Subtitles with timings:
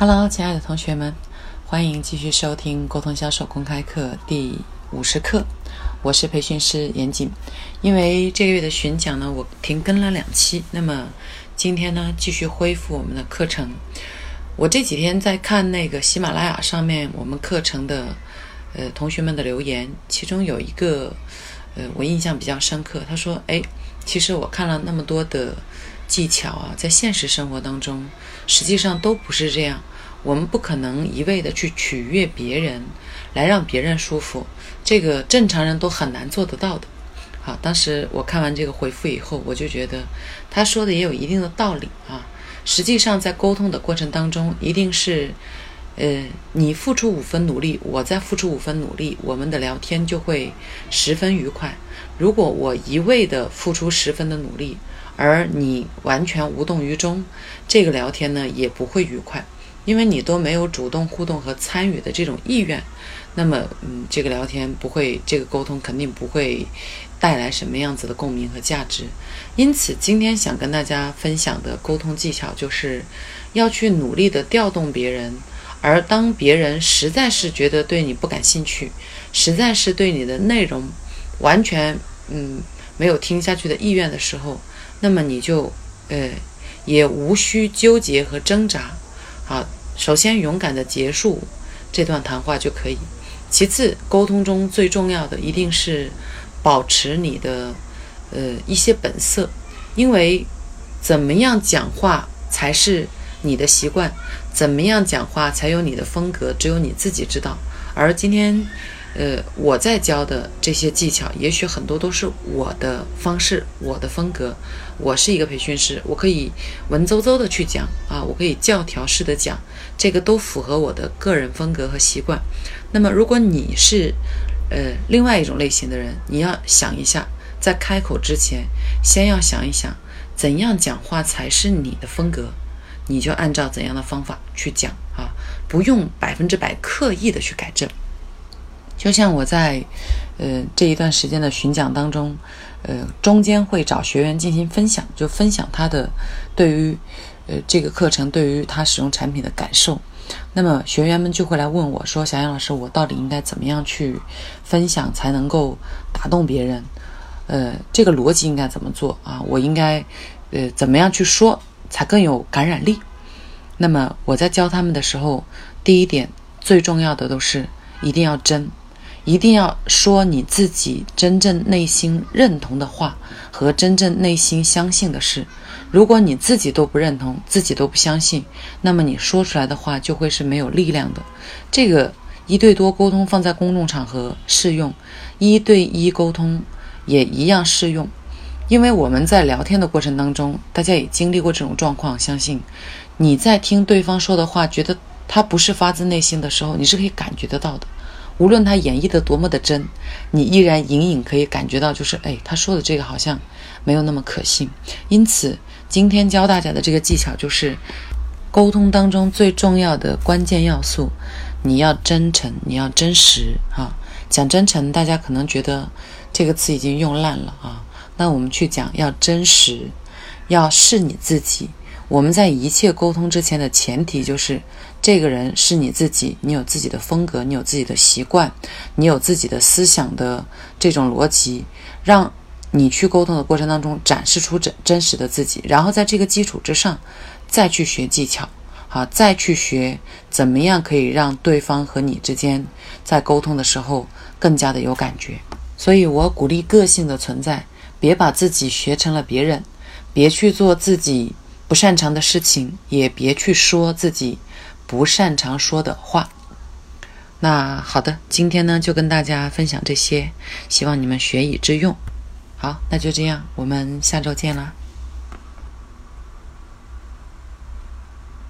[0.00, 1.12] Hello，亲爱的同学们，
[1.66, 4.56] 欢迎继续收听沟通销售公开课第
[4.92, 5.44] 五十课。
[6.04, 7.28] 我是培训师严谨。
[7.82, 11.08] 因为这个月的巡讲呢，我停更了两期，那么
[11.56, 13.68] 今天呢，继续恢复我们的课程。
[14.54, 18.14] 我这几天在看那个喜马拉雅上面我们课程的
[18.74, 21.12] 呃同学们的留言，其中有一个
[21.74, 23.60] 呃我印象比较深刻，他说：“哎，
[24.04, 25.56] 其实我看了那么多的。”
[26.08, 28.04] 技巧啊，在现实生活当中，
[28.48, 29.80] 实际上都不是这样。
[30.24, 32.82] 我们不可能一味的去取悦别人，
[33.34, 34.44] 来让别人舒服，
[34.82, 36.88] 这个正常人都很难做得到的。
[37.40, 40.02] 好，当时我看完这个回复以后，我就觉得
[40.50, 42.26] 他说的也有一定的道理啊。
[42.64, 45.32] 实际上，在沟通的过程当中，一定是，
[45.96, 50.52] 呃，你付出五分努力，我再付出五分努力，我们的聊天就会
[50.90, 51.76] 十分愉快。
[52.18, 54.76] 如果我一味的付出十分的努力，
[55.18, 57.24] 而你完全无动于衷，
[57.66, 59.44] 这个聊天呢也不会愉快，
[59.84, 62.80] 因为你都没有主动互动和参与的这种意愿，
[63.34, 66.64] 那么，嗯，这个聊天不会，这个沟通肯定不会
[67.18, 69.06] 带来什么样子的共鸣和价值。
[69.56, 73.02] 因此，今天想跟大家分享的沟通技巧，就是
[73.54, 75.34] 要去努力的调动别人，
[75.80, 78.92] 而当别人实在是觉得对你不感兴趣，
[79.32, 80.88] 实在是对你的内容
[81.40, 82.62] 完全，嗯，
[82.96, 84.60] 没有听下去的意愿的时候。
[85.00, 85.72] 那么你就，
[86.08, 86.30] 呃，
[86.84, 88.90] 也无需纠结和挣扎，
[89.44, 89.64] 好，
[89.96, 91.40] 首先勇敢的结束
[91.92, 92.96] 这段谈话就可以。
[93.50, 96.10] 其次，沟通中最重要的一定是
[96.62, 97.72] 保持你的，
[98.30, 99.48] 呃，一些本色，
[99.94, 100.44] 因为
[101.00, 103.06] 怎么样讲话才是
[103.42, 104.12] 你的习惯，
[104.52, 107.56] 怎么样讲话才有你的风格，只有你自己知道。
[107.94, 108.66] 而今天。
[109.14, 114.54] 呃，我在教的这些技巧，也许很多都是我的方式，我的风格。
[114.98, 116.50] 我是一个培训师，我可以
[116.88, 119.58] 文绉绉的去讲啊，我可以教条式的讲，
[119.96, 122.40] 这个都符合我的个人风格和习惯。
[122.92, 124.14] 那么，如果你是
[124.70, 127.26] 呃另外一种类型的人，你要想一下，
[127.60, 128.68] 在开口之前，
[129.02, 129.96] 先要想一想，
[130.36, 132.52] 怎样讲话才是你的风格，
[133.06, 135.30] 你就按照怎样的方法去讲啊，
[135.68, 137.88] 不用百分之百刻意的去改正。
[138.98, 139.82] 就像我在，
[140.38, 142.36] 呃这一段时间的巡讲当中，
[142.82, 146.10] 呃中间会找学员进行分享，就分享他的
[146.56, 146.98] 对于，
[147.46, 150.00] 呃这个课程对于他使用产品的感受。
[150.52, 154.20] 那么学员们就会来问我说：“小杨老师，我到底应该怎么样去
[154.62, 155.78] 分享才能够
[156.12, 156.84] 打动别人？
[157.46, 159.40] 呃，这个逻辑应该怎么做啊？
[159.46, 160.04] 我应该，
[160.50, 163.00] 呃怎么样去说才更有感染力？”
[163.78, 165.44] 那么我在教他们的时候，
[165.84, 166.28] 第一点
[166.60, 167.66] 最重要的都是
[168.02, 168.68] 一定要真。
[169.28, 173.14] 一定要说你自己真正内心认同的话
[173.50, 175.46] 和真正内心相信的事。
[175.90, 178.42] 如果你自己都不认同，自己都不相信，
[178.80, 181.20] 那么你说出来的话就会是没有力量的。
[181.70, 182.10] 这个
[182.46, 184.94] 一对多沟通放在公众场合适用，
[185.38, 186.62] 一对一沟通
[187.04, 188.08] 也一样适用。
[188.68, 192.18] 因为我们在聊天的过程当中，大家也经历过这种状况。
[192.18, 192.58] 相信
[193.18, 194.96] 你在听对方说的话，觉得
[195.26, 197.86] 他不是发自内心的时候，你是可以感觉得到的。
[198.38, 199.84] 无论他演绎的多么的真，
[200.30, 203.38] 你依然隐隐可以感觉到，就是哎，他说的这个好像
[203.84, 204.70] 没有那么可信。
[205.08, 207.76] 因此，今天教大家的这个技巧就是，
[208.50, 211.10] 沟通当中最重要的关键要素，
[211.62, 213.94] 你要真诚，你要真实啊。
[214.30, 215.90] 讲真诚，大家可能觉得
[216.32, 217.82] 这个词已经用烂了啊。
[218.16, 219.88] 那我们去讲要真实，
[220.48, 221.70] 要是你自己。
[222.08, 224.62] 我们在一切沟通之前的前提就是，
[225.02, 228.50] 这个人是你自己，你有自己的风格，你有自己的习惯，
[228.94, 230.42] 你有自己的思想的
[230.78, 231.66] 这种逻辑，
[232.02, 232.32] 让
[232.70, 236.98] 你去沟通的过程当中展示出真真实的自己，然后在这个基础之上，
[237.46, 238.48] 再去学技巧，
[238.88, 239.98] 好，再去学
[240.30, 242.66] 怎么样可以让对方和你之间
[243.04, 244.06] 在沟通的时候
[244.38, 245.38] 更加的有感觉。
[245.76, 247.66] 所以我鼓励个性的存在，
[248.00, 249.62] 别把自己学成了别人，
[250.14, 251.34] 别去做自己。
[251.68, 254.38] 不擅长的事情，也别去说自己
[254.86, 256.30] 不擅长说的话。
[257.40, 260.32] 那好的，今天呢就跟大家分享这些，
[260.68, 261.94] 希望你们学以致用。
[262.56, 264.72] 好，那就这样，我们下周见啦。